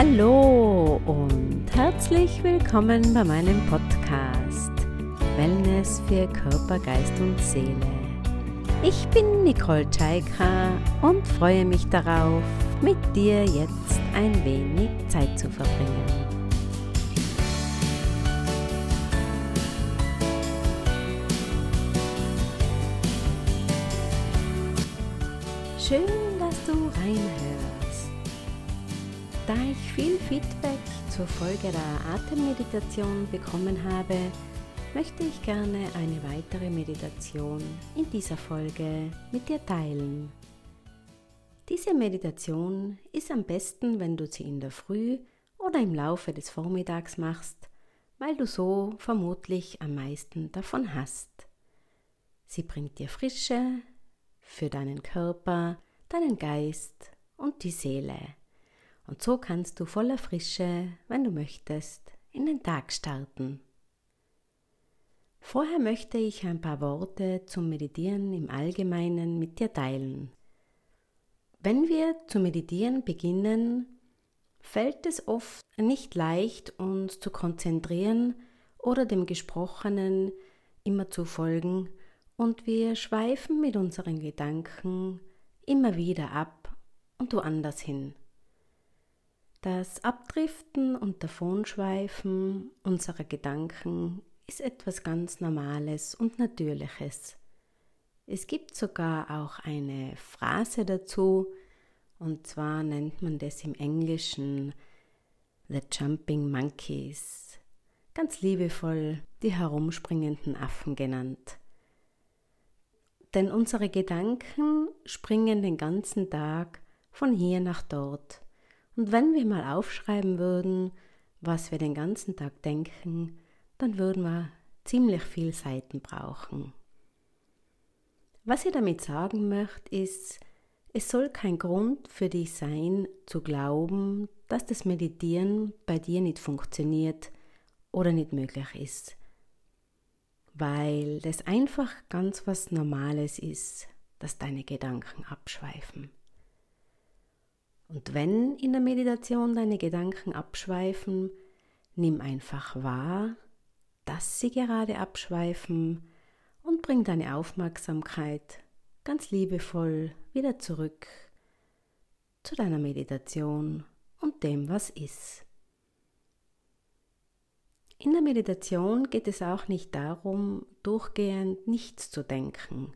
Hallo 0.00 1.00
und 1.06 1.66
herzlich 1.74 2.40
willkommen 2.44 3.12
bei 3.12 3.24
meinem 3.24 3.60
Podcast 3.66 4.70
Wellness 5.36 6.00
für 6.06 6.28
Körper, 6.28 6.78
Geist 6.78 7.18
und 7.18 7.36
Seele. 7.40 7.74
Ich 8.84 9.08
bin 9.08 9.42
Nicole 9.42 9.90
Tschaika 9.90 10.70
und 11.02 11.26
freue 11.26 11.64
mich 11.64 11.84
darauf, 11.88 12.44
mit 12.80 12.96
dir 13.16 13.44
jetzt 13.44 14.00
ein 14.14 14.32
wenig 14.44 14.88
Zeit 15.08 15.36
zu 15.36 15.50
verbringen. 15.50 16.06
Schön, 25.76 26.38
dass 26.38 26.54
du 26.66 26.86
reinhörst. 27.00 27.67
Da 29.48 29.54
ich 29.54 29.78
viel 29.94 30.18
Feedback 30.18 30.78
zur 31.08 31.26
Folge 31.26 31.72
der 31.72 32.14
Atemmeditation 32.14 33.26
bekommen 33.30 33.82
habe, 33.82 34.30
möchte 34.92 35.22
ich 35.22 35.40
gerne 35.40 35.88
eine 35.94 36.22
weitere 36.22 36.68
Meditation 36.68 37.58
in 37.96 38.10
dieser 38.10 38.36
Folge 38.36 39.10
mit 39.32 39.48
dir 39.48 39.64
teilen. 39.64 40.30
Diese 41.66 41.94
Meditation 41.94 42.98
ist 43.10 43.30
am 43.30 43.42
besten, 43.42 43.98
wenn 43.98 44.18
du 44.18 44.26
sie 44.26 44.42
in 44.42 44.60
der 44.60 44.70
Früh 44.70 45.18
oder 45.56 45.80
im 45.80 45.94
Laufe 45.94 46.34
des 46.34 46.50
Vormittags 46.50 47.16
machst, 47.16 47.70
weil 48.18 48.36
du 48.36 48.46
so 48.46 48.96
vermutlich 48.98 49.80
am 49.80 49.94
meisten 49.94 50.52
davon 50.52 50.92
hast. 50.92 51.48
Sie 52.44 52.64
bringt 52.64 52.98
dir 52.98 53.08
Frische, 53.08 53.78
für 54.40 54.68
deinen 54.68 55.02
Körper, 55.02 55.78
deinen 56.10 56.36
Geist 56.36 57.12
und 57.38 57.62
die 57.62 57.70
Seele. 57.70 58.18
Und 59.08 59.22
so 59.22 59.38
kannst 59.38 59.80
du 59.80 59.86
voller 59.86 60.18
Frische, 60.18 60.92
wenn 61.08 61.24
du 61.24 61.30
möchtest, 61.30 62.12
in 62.30 62.44
den 62.44 62.62
Tag 62.62 62.92
starten. 62.92 63.60
Vorher 65.40 65.78
möchte 65.78 66.18
ich 66.18 66.46
ein 66.46 66.60
paar 66.60 66.82
Worte 66.82 67.42
zum 67.46 67.70
Meditieren 67.70 68.34
im 68.34 68.50
Allgemeinen 68.50 69.38
mit 69.38 69.60
dir 69.60 69.72
teilen. 69.72 70.30
Wenn 71.60 71.88
wir 71.88 72.16
zu 72.26 72.38
meditieren 72.38 73.02
beginnen, 73.02 73.98
fällt 74.60 75.06
es 75.06 75.26
oft 75.26 75.64
nicht 75.78 76.14
leicht, 76.14 76.78
uns 76.78 77.18
zu 77.18 77.30
konzentrieren 77.30 78.34
oder 78.76 79.06
dem 79.06 79.24
Gesprochenen 79.24 80.32
immer 80.84 81.08
zu 81.10 81.24
folgen, 81.24 81.88
und 82.36 82.66
wir 82.66 82.94
schweifen 82.94 83.60
mit 83.60 83.74
unseren 83.74 84.20
Gedanken 84.20 85.20
immer 85.66 85.96
wieder 85.96 86.30
ab 86.30 86.76
und 87.16 87.32
woanders 87.32 87.80
hin. 87.80 88.14
Das 89.62 90.04
Abdriften 90.04 90.94
und 90.94 91.24
Davonschweifen 91.24 92.70
unserer 92.84 93.24
Gedanken 93.24 94.22
ist 94.46 94.60
etwas 94.60 95.02
ganz 95.02 95.40
Normales 95.40 96.14
und 96.14 96.38
Natürliches. 96.38 97.36
Es 98.26 98.46
gibt 98.46 98.76
sogar 98.76 99.28
auch 99.30 99.58
eine 99.58 100.14
Phrase 100.14 100.84
dazu, 100.84 101.48
und 102.20 102.46
zwar 102.46 102.84
nennt 102.84 103.20
man 103.20 103.38
das 103.38 103.64
im 103.64 103.74
Englischen 103.74 104.74
The 105.66 105.80
Jumping 105.90 106.52
Monkeys, 106.52 107.58
ganz 108.14 108.42
liebevoll 108.42 109.24
die 109.42 109.52
herumspringenden 109.52 110.54
Affen 110.54 110.94
genannt. 110.94 111.58
Denn 113.34 113.50
unsere 113.50 113.88
Gedanken 113.88 114.88
springen 115.04 115.62
den 115.62 115.78
ganzen 115.78 116.30
Tag 116.30 116.80
von 117.10 117.34
hier 117.34 117.58
nach 117.58 117.82
dort. 117.82 118.40
Und 118.98 119.10
wenn 119.12 119.32
wir 119.32 119.46
mal 119.46 119.74
aufschreiben 119.74 120.38
würden, 120.38 120.92
was 121.40 121.70
wir 121.70 121.78
den 121.78 121.94
ganzen 121.94 122.36
Tag 122.36 122.60
denken, 122.60 123.38
dann 123.78 123.96
würden 123.96 124.24
wir 124.24 124.50
ziemlich 124.84 125.22
viel 125.22 125.54
Seiten 125.54 126.00
brauchen. 126.00 126.74
Was 128.44 128.66
ich 128.66 128.72
damit 128.72 129.00
sagen 129.00 129.48
möchte, 129.48 129.96
ist, 129.96 130.40
es 130.92 131.08
soll 131.08 131.30
kein 131.30 131.58
Grund 131.58 132.08
für 132.08 132.28
dich 132.28 132.52
sein, 132.52 133.08
zu 133.24 133.40
glauben, 133.40 134.28
dass 134.48 134.66
das 134.66 134.84
Meditieren 134.84 135.72
bei 135.86 135.98
dir 135.98 136.20
nicht 136.20 136.38
funktioniert 136.38 137.30
oder 137.92 138.12
nicht 138.12 138.34
möglich 138.34 138.74
ist 138.74 139.16
weil 140.58 141.20
das 141.20 141.46
einfach 141.46 141.90
ganz 142.08 142.46
was 142.46 142.70
Normales 142.70 143.38
ist, 143.38 143.88
dass 144.18 144.38
deine 144.38 144.64
Gedanken 144.64 145.24
abschweifen. 145.24 146.10
Und 147.88 148.12
wenn 148.12 148.56
in 148.56 148.72
der 148.72 148.82
Meditation 148.82 149.54
deine 149.54 149.78
Gedanken 149.78 150.34
abschweifen, 150.34 151.30
nimm 151.96 152.20
einfach 152.20 152.76
wahr, 152.82 153.34
dass 154.04 154.40
sie 154.40 154.50
gerade 154.50 154.98
abschweifen 154.98 156.02
und 156.62 156.82
bring 156.82 157.02
deine 157.02 157.34
Aufmerksamkeit 157.34 158.60
ganz 159.04 159.30
liebevoll 159.30 160.12
wieder 160.32 160.58
zurück 160.58 161.06
zu 162.42 162.54
deiner 162.56 162.78
Meditation 162.78 163.84
und 164.20 164.42
dem, 164.42 164.68
was 164.68 164.90
ist. 164.90 165.46
In 167.98 168.12
der 168.12 168.22
Meditation 168.22 169.10
geht 169.10 169.26
es 169.28 169.40
auch 169.40 169.66
nicht 169.66 169.94
darum, 169.94 170.66
durchgehend 170.82 171.66
nichts 171.66 172.10
zu 172.10 172.22
denken, 172.22 172.92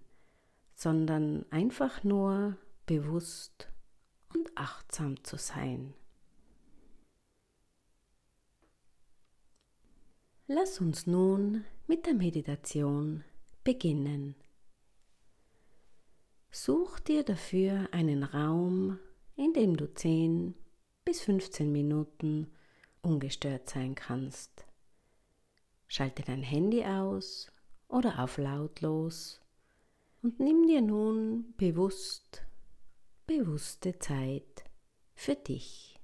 sondern 0.75 1.47
einfach 1.51 2.05
nur 2.05 2.57
bewusst 2.87 3.72
achtsam 4.55 5.23
zu 5.25 5.37
sein. 5.37 5.95
Lass 10.47 10.81
uns 10.81 11.07
nun 11.07 11.65
mit 11.87 12.07
der 12.07 12.15
Meditation 12.15 13.25
beginnen. 13.65 14.35
Such 16.51 17.01
dir 17.01 17.23
dafür 17.23 17.89
einen 17.93 18.23
Raum, 18.23 18.99
in 19.37 19.55
dem 19.55 19.77
du 19.77 19.93
10 19.93 20.55
bis 21.05 21.23
15 21.23 21.73
Minuten 21.73 22.51
ungestört 23.01 23.71
sein 23.71 23.95
kannst. 23.95 24.67
Schalte 25.89 26.23
dein 26.23 26.43
Handy 26.43 26.85
aus 26.85 27.51
oder 27.89 28.23
auf 28.23 28.39
lautlos 28.39 29.41
und 30.23 30.39
nimm 30.41 30.67
dir 30.67 30.83
nun 30.83 31.55
bewusst, 31.57 32.43
bewusste 33.39 33.99
Zeit 33.99 34.65
für 35.15 35.35
dich. 35.35 35.99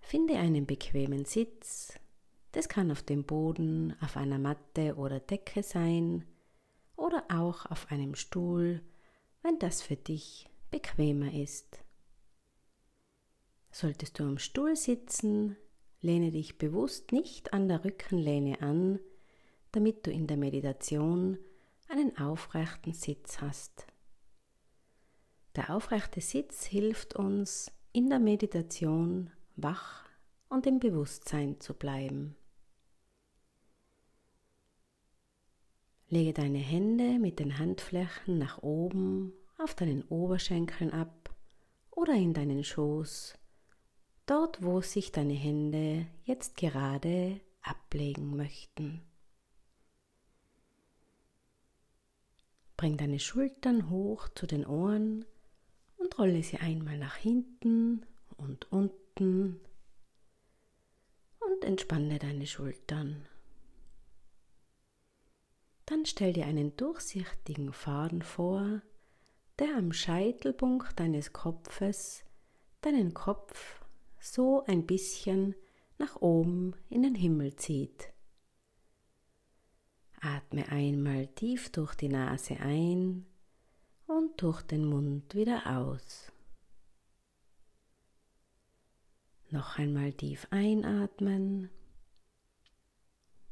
Finde 0.00 0.38
einen 0.38 0.64
bequemen 0.64 1.26
Sitz. 1.26 1.92
Das 2.52 2.70
kann 2.70 2.90
auf 2.90 3.02
dem 3.02 3.24
Boden, 3.24 3.94
auf 4.00 4.16
einer 4.16 4.38
Matte 4.38 4.94
oder 4.94 5.20
Decke 5.20 5.62
sein 5.62 6.24
oder 6.96 7.24
auch 7.28 7.66
auf 7.66 7.90
einem 7.90 8.14
Stuhl, 8.14 8.80
wenn 9.42 9.58
das 9.58 9.82
für 9.82 9.96
dich 9.96 10.48
bequemer 10.70 11.30
ist. 11.34 11.84
Solltest 13.70 14.18
du 14.18 14.22
am 14.22 14.38
Stuhl 14.38 14.76
sitzen, 14.76 15.56
lehne 16.00 16.30
dich 16.30 16.56
bewusst 16.56 17.12
nicht 17.12 17.52
an 17.52 17.68
der 17.68 17.84
Rückenlehne 17.84 18.62
an, 18.62 18.98
damit 19.72 20.06
du 20.06 20.10
in 20.10 20.26
der 20.26 20.38
Meditation 20.38 21.38
einen 21.94 22.18
aufrechten 22.18 22.92
Sitz 22.92 23.40
hast. 23.40 23.86
Der 25.56 25.70
aufrechte 25.70 26.20
Sitz 26.20 26.64
hilft 26.64 27.14
uns 27.14 27.70
in 27.92 28.10
der 28.10 28.18
Meditation 28.18 29.30
wach 29.56 30.04
und 30.48 30.66
im 30.66 30.80
Bewusstsein 30.80 31.60
zu 31.60 31.74
bleiben. 31.74 32.36
Lege 36.08 36.32
deine 36.32 36.58
Hände 36.58 37.18
mit 37.18 37.38
den 37.38 37.58
Handflächen 37.58 38.38
nach 38.38 38.58
oben 38.62 39.32
auf 39.58 39.74
deinen 39.74 40.02
Oberschenkeln 40.02 40.90
ab 40.90 41.34
oder 41.90 42.14
in 42.14 42.34
deinen 42.34 42.64
Schoß 42.64 43.38
dort 44.26 44.62
wo 44.62 44.80
sich 44.80 45.12
deine 45.12 45.34
Hände 45.34 46.06
jetzt 46.24 46.56
gerade 46.56 47.40
ablegen 47.62 48.36
möchten. 48.36 49.02
Bring 52.76 52.96
deine 52.96 53.20
Schultern 53.20 53.90
hoch 53.90 54.28
zu 54.34 54.46
den 54.46 54.66
Ohren 54.66 55.24
und 55.96 56.18
rolle 56.18 56.42
sie 56.42 56.58
einmal 56.58 56.98
nach 56.98 57.16
hinten 57.16 58.04
und 58.36 58.70
unten 58.72 59.60
und 61.40 61.64
entspanne 61.64 62.18
deine 62.18 62.46
Schultern. 62.46 63.26
Dann 65.86 66.06
stell 66.06 66.32
dir 66.32 66.46
einen 66.46 66.76
durchsichtigen 66.76 67.72
Faden 67.72 68.22
vor, 68.22 68.80
der 69.58 69.76
am 69.76 69.92
Scheitelpunkt 69.92 70.98
deines 70.98 71.32
Kopfes 71.32 72.24
deinen 72.80 73.14
Kopf 73.14 73.84
so 74.18 74.64
ein 74.66 74.86
bisschen 74.86 75.54
nach 75.98 76.16
oben 76.16 76.74
in 76.88 77.02
den 77.02 77.14
Himmel 77.14 77.54
zieht. 77.56 78.13
Atme 80.24 80.66
einmal 80.70 81.26
tief 81.26 81.70
durch 81.70 81.94
die 81.94 82.08
Nase 82.08 82.56
ein 82.60 83.26
und 84.06 84.40
durch 84.40 84.62
den 84.62 84.86
Mund 84.86 85.34
wieder 85.34 85.78
aus. 85.78 86.32
Noch 89.50 89.78
einmal 89.78 90.14
tief 90.14 90.46
einatmen 90.50 91.68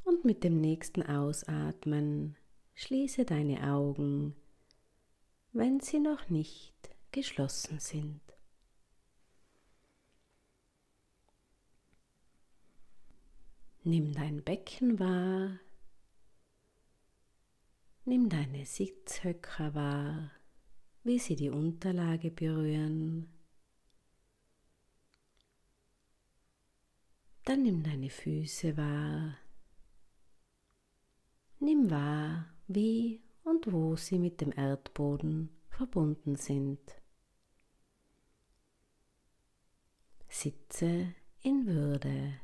und 0.04 0.24
mit 0.24 0.44
dem 0.44 0.62
nächsten 0.62 1.02
Ausatmen 1.02 2.36
schließe 2.74 3.26
deine 3.26 3.70
Augen, 3.70 4.34
wenn 5.52 5.80
sie 5.80 6.00
noch 6.00 6.30
nicht 6.30 6.74
geschlossen 7.10 7.80
sind. 7.80 8.22
Nimm 13.84 14.12
dein 14.12 14.42
Becken 14.42 14.98
wahr, 14.98 15.58
nimm 18.04 18.28
deine 18.28 18.66
Sitzhöcker 18.66 19.74
wahr, 19.74 20.30
wie 21.04 21.18
sie 21.18 21.36
die 21.36 21.50
Unterlage 21.50 22.30
berühren. 22.30 23.28
Dann 27.44 27.62
nimm 27.62 27.82
deine 27.82 28.10
Füße 28.10 28.76
wahr. 28.76 29.36
Nimm 31.58 31.90
wahr, 31.90 32.46
wie 32.68 33.20
und 33.44 33.72
wo 33.72 33.96
sie 33.96 34.18
mit 34.18 34.40
dem 34.40 34.52
Erdboden 34.52 35.50
verbunden 35.68 36.36
sind. 36.36 36.80
Sitze 40.28 41.14
in 41.42 41.66
Würde. 41.66 42.40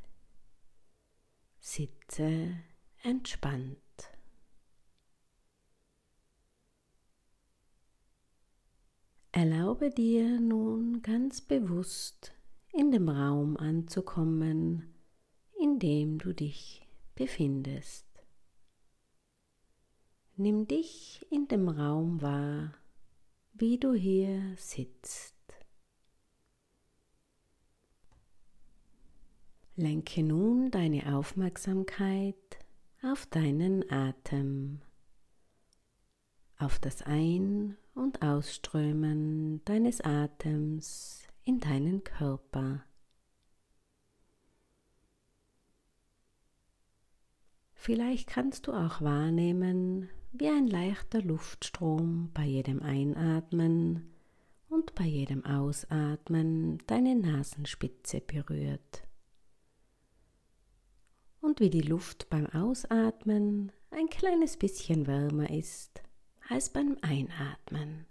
Sitze 1.60 2.56
entspannt. 3.02 3.87
Erlaube 9.40 9.90
dir 9.90 10.40
nun 10.40 11.00
ganz 11.00 11.40
bewusst 11.40 12.34
in 12.72 12.90
dem 12.90 13.08
Raum 13.08 13.56
anzukommen, 13.56 14.92
in 15.60 15.78
dem 15.78 16.18
du 16.18 16.32
dich 16.32 16.84
befindest. 17.14 18.04
Nimm 20.34 20.66
dich 20.66 21.24
in 21.30 21.46
dem 21.46 21.68
Raum 21.68 22.20
wahr, 22.20 22.74
wie 23.52 23.78
du 23.78 23.94
hier 23.94 24.42
sitzt. 24.56 25.36
Lenke 29.76 30.24
nun 30.24 30.72
deine 30.72 31.14
Aufmerksamkeit 31.14 32.58
auf 33.04 33.24
deinen 33.26 33.88
Atem, 33.88 34.80
auf 36.56 36.80
das 36.80 37.02
Ein- 37.02 37.76
und 37.98 38.22
Ausströmen 38.22 39.64
deines 39.64 40.00
Atems 40.00 41.26
in 41.44 41.58
deinen 41.58 42.04
Körper. 42.04 42.84
Vielleicht 47.74 48.28
kannst 48.28 48.66
du 48.66 48.72
auch 48.72 49.00
wahrnehmen, 49.00 50.08
wie 50.32 50.48
ein 50.48 50.66
leichter 50.66 51.22
Luftstrom 51.22 52.30
bei 52.34 52.44
jedem 52.44 52.82
Einatmen 52.82 54.14
und 54.68 54.94
bei 54.94 55.04
jedem 55.04 55.44
Ausatmen 55.44 56.78
deine 56.86 57.16
Nasenspitze 57.16 58.20
berührt. 58.20 59.02
Und 61.40 61.60
wie 61.60 61.70
die 61.70 61.82
Luft 61.82 62.28
beim 62.30 62.46
Ausatmen 62.46 63.72
ein 63.90 64.08
kleines 64.08 64.56
bisschen 64.56 65.06
wärmer 65.06 65.50
ist 65.50 66.02
als 66.48 66.70
beim 66.70 66.96
Einatmen. 67.02 68.06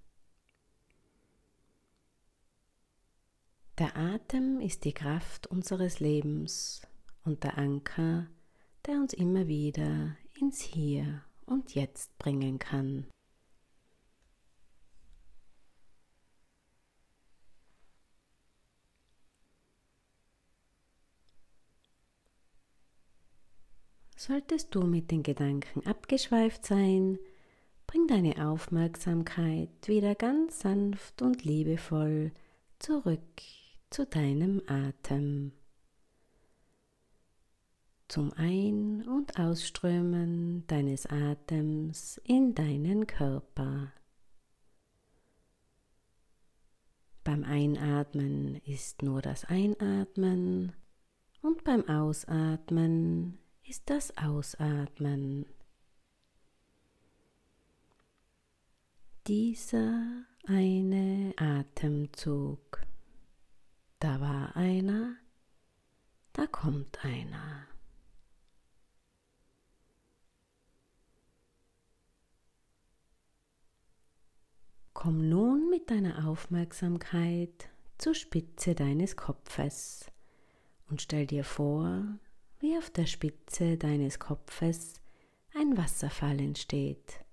Der 3.80 3.96
Atem 3.96 4.60
ist 4.60 4.86
die 4.86 4.94
Kraft 4.94 5.48
unseres 5.48 6.00
Lebens 6.00 6.82
und 7.24 7.44
der 7.44 7.58
Anker, 7.58 8.28
der 8.86 8.96
uns 8.96 9.14
immer 9.14 9.48
wieder 9.48 10.16
ins 10.40 10.62
Hier 10.62 11.24
und 11.46 11.76
Jetzt 11.76 12.18
bringen 12.18 12.60
kann. 12.60 13.08
Solltest 24.16 24.74
du 24.74 24.82
mit 24.84 25.12
den 25.12 25.22
Gedanken 25.22 25.86
abgeschweift 25.86 26.66
sein, 26.66 27.20
Bring 27.88 28.06
deine 28.06 28.46
Aufmerksamkeit 28.46 29.70
wieder 29.88 30.14
ganz 30.14 30.60
sanft 30.60 31.22
und 31.22 31.46
liebevoll 31.46 32.34
zurück 32.80 33.42
zu 33.90 34.06
deinem 34.06 34.62
Atem. 34.68 35.54
Zum 38.10 38.34
Ein- 38.34 39.08
und 39.08 39.40
Ausströmen 39.40 40.68
deines 40.68 41.06
Atems 41.06 42.20
in 42.26 42.54
deinen 42.54 43.08
Körper. 43.08 43.94
Beim 47.24 47.46
Einatmen 47.46 48.56
ist 48.66 49.02
nur 49.02 49.22
das 49.22 49.46
Einatmen 49.46 50.74
und 51.42 51.64
beim 51.64 51.88
Ausatmen 51.88 53.40
ist 53.64 53.90
das 53.90 54.18
Ausatmen. 54.18 55.46
Dieser 59.28 60.24
eine 60.46 61.34
Atemzug. 61.36 62.82
Da 64.00 64.22
war 64.22 64.56
einer, 64.56 65.18
da 66.32 66.48
kommt 66.48 67.04
einer. 67.04 67.68
Komm 74.94 75.28
nun 75.28 75.70
mit 75.70 75.92
deiner 75.92 76.26
Aufmerksamkeit 76.28 77.70
zur 77.98 78.16
Spitze 78.16 78.76
deines 78.76 79.18
Kopfes 79.18 80.10
und 80.90 81.02
stell 81.02 81.28
dir 81.28 81.44
vor, 81.44 82.04
wie 82.60 82.78
auf 82.78 82.90
der 82.92 83.08
Spitze 83.08 83.78
deines 83.78 84.20
Kopfes 84.20 84.94
ein 85.54 85.76
Wasserfall 85.76 86.40
entsteht 86.40 87.27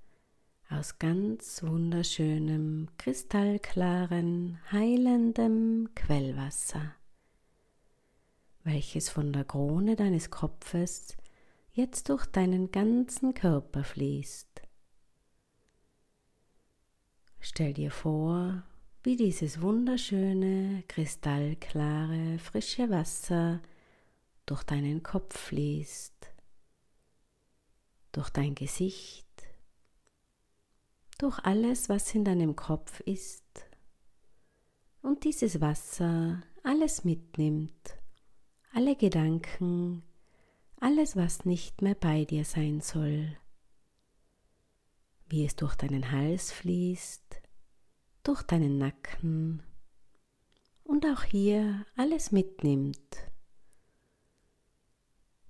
aus 0.71 0.99
ganz 0.99 1.62
wunderschönem, 1.62 2.88
kristallklaren, 2.99 4.59
heilendem 4.73 5.90
Quellwasser, 5.94 6.94
welches 8.62 9.09
von 9.11 9.33
der 9.33 9.44
Krone 9.44 9.97
deines 9.97 10.30
Kopfes 10.30 11.16
jetzt 11.73 12.09
durch 12.09 12.26
deinen 12.26 12.71
ganzen 12.71 13.35
Körper 13.35 13.85
fließt. 13.85 14.62
Stell 17.40 17.75
dir 17.75 17.90
vor, 17.90 18.62
wie 19.02 19.16
dieses 19.16 19.61
wunderschöne, 19.61 20.83
kristallklare, 20.88 22.38
frische 22.38 22.88
Wasser 22.88 23.61
durch 24.47 24.62
deinen 24.62 25.02
Kopf 25.02 25.38
fließt, 25.38 26.33
durch 28.12 28.30
dein 28.30 28.54
Gesicht, 28.54 29.24
durch 31.18 31.38
alles, 31.44 31.88
was 31.88 32.14
in 32.14 32.25
deinem 32.25 32.56
Kopf 32.56 33.00
ist 33.00 33.44
und 35.02 35.25
dieses 35.25 35.61
Wasser 35.61 36.42
alles 36.62 37.04
mitnimmt, 37.04 37.99
alle 38.73 38.97
Gedanken, 38.97 40.02
alles, 40.80 41.16
was 41.16 41.44
nicht 41.44 41.83
mehr 41.83 41.94
bei 41.94 42.25
dir 42.25 42.44
sein 42.44 42.80
soll, 42.80 43.37
wie 45.28 45.44
es 45.44 45.56
durch 45.56 45.76
deinen 45.76 46.11
Hals 46.11 46.52
fließt, 46.52 47.42
durch 48.23 48.42
deinen 48.42 48.78
Nacken 48.78 49.62
und 50.83 51.06
auch 51.06 51.23
hier 51.23 51.87
alles 51.97 52.33
mitnimmt. 52.33 53.30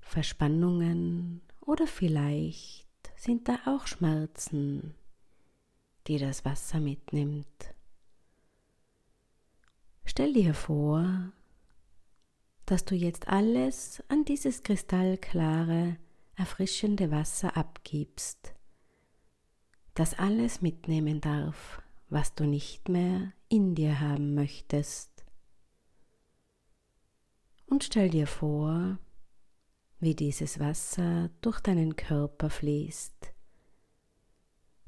Verspannungen 0.01 1.43
oder 1.61 1.87
vielleicht 1.87 3.13
sind 3.17 3.49
da 3.49 3.59
auch 3.67 3.87
Schmerzen 3.87 4.95
die 6.07 6.19
das 6.19 6.45
Wasser 6.45 6.81
mitnimmt. 6.81 7.75
Stell 10.05 10.33
dir 10.33 10.55
vor, 10.55 11.33
dass 12.67 12.85
du 12.85 12.95
jetzt 12.95 13.29
alles 13.29 14.03
an 14.09 14.25
dieses 14.25 14.63
kristallklare, 14.63 15.97
erfrischende 16.37 17.11
Wasser 17.11 17.57
abgibst, 17.57 18.55
das 19.95 20.19
alles 20.19 20.61
mitnehmen 20.61 21.21
darf, 21.21 21.83
was 22.09 22.35
du 22.35 22.45
nicht 22.45 22.89
mehr 22.89 23.33
in 23.49 23.75
dir 23.75 24.01
haben 24.01 24.35
möchtest. 24.35 25.25
Und 27.67 27.85
stell 27.85 28.11
dir 28.11 28.27
vor, 28.27 28.99
wie 30.01 30.15
dieses 30.15 30.59
Wasser 30.61 31.31
durch 31.41 31.61
deinen 31.61 31.97
Körper 31.97 32.51
fließt 32.51 33.14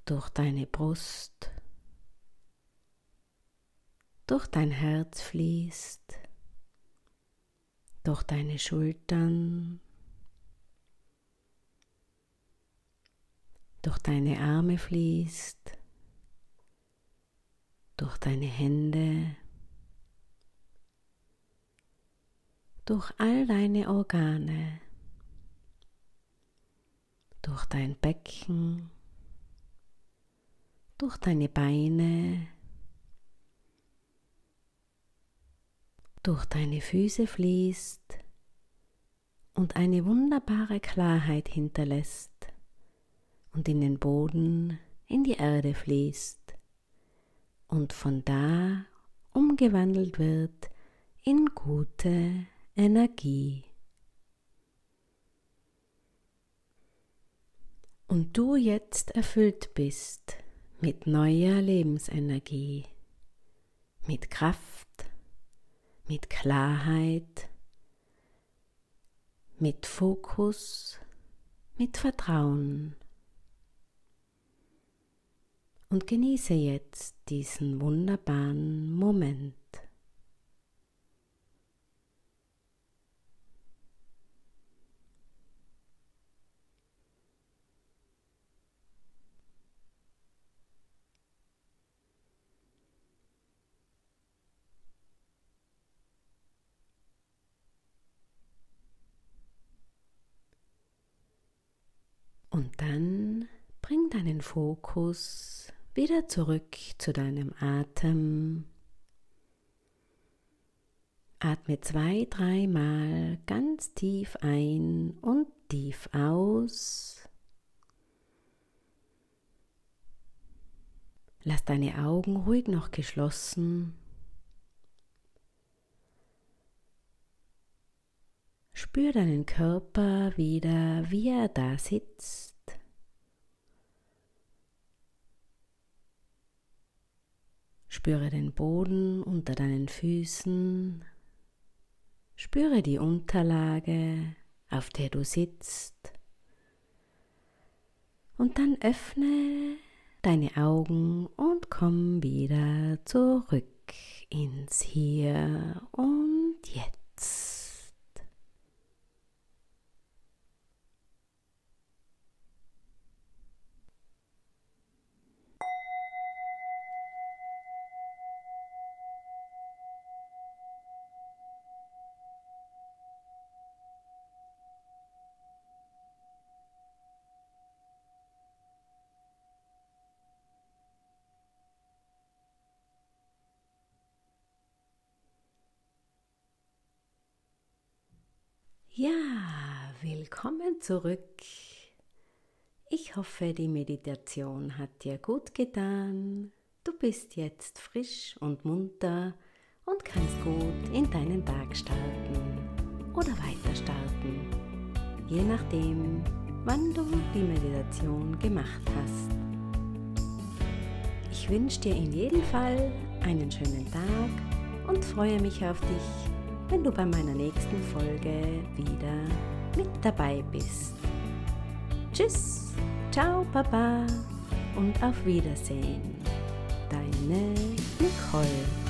durch 0.07 0.29
deine 0.29 0.67
Brust, 0.69 1.51
durch 4.29 4.47
dein 4.47 4.71
Herz 4.71 5.21
fließt, 5.21 6.15
durch 8.05 8.23
deine 8.23 8.57
Schultern, 8.61 9.81
durch 13.83 13.99
deine 13.99 14.39
Arme 14.41 14.79
fließt, 14.79 15.77
durch 17.97 18.17
deine 18.19 18.47
Hände, 18.47 19.37
durch 22.85 23.13
all 23.19 23.45
deine 23.45 23.89
Organe, 23.91 24.81
durch 27.43 27.65
dein 27.65 27.99
Becken, 27.99 28.93
durch 30.99 31.19
deine 31.19 31.49
Beine, 31.49 32.49
durch 36.23 36.45
deine 36.47 36.81
Füße 36.81 37.26
fließt 37.26 38.19
und 39.55 39.76
eine 39.76 40.05
wunderbare 40.05 40.81
Klarheit 40.81 41.49
hinterlässt 41.49 42.33
und 43.53 43.69
in 43.69 43.81
den 43.81 43.99
Boden, 43.99 44.79
in 45.07 45.23
die 45.23 45.35
Erde 45.35 45.75
fließt 45.75 46.57
und 47.69 47.93
von 47.93 48.25
da 48.25 48.85
umgewandelt 49.33 50.19
wird 50.19 50.71
in 51.25 51.47
gute 51.55 52.47
Energie. 52.75 53.65
Und 58.09 58.37
du 58.37 58.57
jetzt 58.57 59.11
erfüllt 59.11 59.75
bist 59.75 60.36
mit 60.80 61.06
neuer 61.06 61.62
Lebensenergie, 61.62 62.85
mit 64.06 64.30
Kraft, 64.30 65.06
mit 66.06 66.28
Klarheit, 66.28 67.49
mit 69.59 69.87
Fokus, 69.87 70.99
mit 71.78 71.97
Vertrauen 71.97 72.95
und 75.88 76.06
genieße 76.06 76.54
jetzt 76.54 77.16
diesen 77.28 77.80
wunderbaren 77.80 78.92
Moment. 78.92 79.54
Und 102.57 102.71
dann 102.81 103.51
bring 103.83 104.09
deinen 104.09 104.41
Fokus 104.41 105.71
wieder 105.93 106.27
zurück 106.27 106.75
zu 106.97 107.13
deinem 107.13 107.53
Atem. 107.61 108.65
Atme 111.39 111.79
zwei, 111.83 112.27
dreimal 112.31 113.37
ganz 113.45 113.93
tief 113.93 114.37
ein 114.41 115.19
und 115.21 115.49
tief 115.69 116.09
aus. 116.15 117.29
Lass 121.45 121.63
deine 121.67 122.07
Augen 122.07 122.37
ruhig 122.37 122.69
noch 122.69 122.91
geschlossen. 122.91 123.93
Spür 128.79 129.13
deinen 129.13 129.47
Körper 129.47 130.37
wieder, 130.37 131.11
wie 131.11 131.31
er 131.31 131.49
da 131.49 131.79
sitzt. 131.79 132.46
Spüre 137.97 138.29
den 138.29 138.53
Boden 138.53 139.23
unter 139.23 139.55
deinen 139.55 139.88
Füßen. 139.88 141.03
Spüre 142.35 142.83
die 142.83 142.99
Unterlage, 142.99 144.37
auf 144.69 144.91
der 144.91 145.09
du 145.09 145.25
sitzt. 145.25 146.12
Und 148.37 148.59
dann 148.59 148.76
öffne 148.83 149.76
deine 150.21 150.55
Augen 150.59 151.26
und 151.37 151.71
komm 151.71 152.23
wieder 152.23 152.99
zurück 153.07 153.65
ins 154.29 154.83
Hier 154.83 155.81
und 155.93 156.59
Jetzt. 156.67 156.96
Ja, 188.99 189.11
willkommen 190.00 190.81
zurück. 190.81 191.43
Ich 192.88 193.15
hoffe, 193.15 193.53
die 193.53 193.69
Meditation 193.69 194.79
hat 194.79 195.05
dir 195.05 195.19
gut 195.19 195.55
getan. 195.55 196.50
Du 196.83 196.97
bist 196.97 197.37
jetzt 197.37 197.79
frisch 197.79 198.38
und 198.41 198.65
munter 198.65 199.35
und 199.85 200.03
kannst 200.03 200.43
gut 200.43 200.95
in 200.95 201.11
deinen 201.11 201.45
Tag 201.45 201.76
starten 201.76 203.12
oder 203.12 203.33
weiter 203.33 203.75
starten, 203.75 204.95
je 205.29 205.43
nachdem, 205.43 206.25
wann 206.65 206.95
du 206.95 207.05
die 207.35 207.43
Meditation 207.43 208.38
gemacht 208.38 208.81
hast. 208.97 209.29
Ich 211.31 211.50
wünsche 211.50 211.81
dir 211.81 211.95
in 211.95 212.12
jedem 212.12 212.43
Fall 212.45 212.91
einen 213.21 213.53
schönen 213.53 213.93
Tag 213.93 214.88
und 214.88 215.05
freue 215.05 215.38
mich 215.38 215.62
auf 215.67 215.81
dich 215.83 216.25
wenn 216.69 216.83
du 216.83 216.91
bei 216.91 217.07
meiner 217.07 217.35
nächsten 217.35 217.81
Folge 217.93 218.63
wieder 218.77 219.23
mit 219.77 219.89
dabei 220.03 220.43
bist. 220.51 220.95
Tschüss, 222.13 222.73
ciao, 223.11 223.47
Papa 223.53 224.07
und 224.77 225.03
auf 225.03 225.15
Wiedersehen. 225.25 226.17
Deine 226.91 227.55
Nicole. 227.99 228.86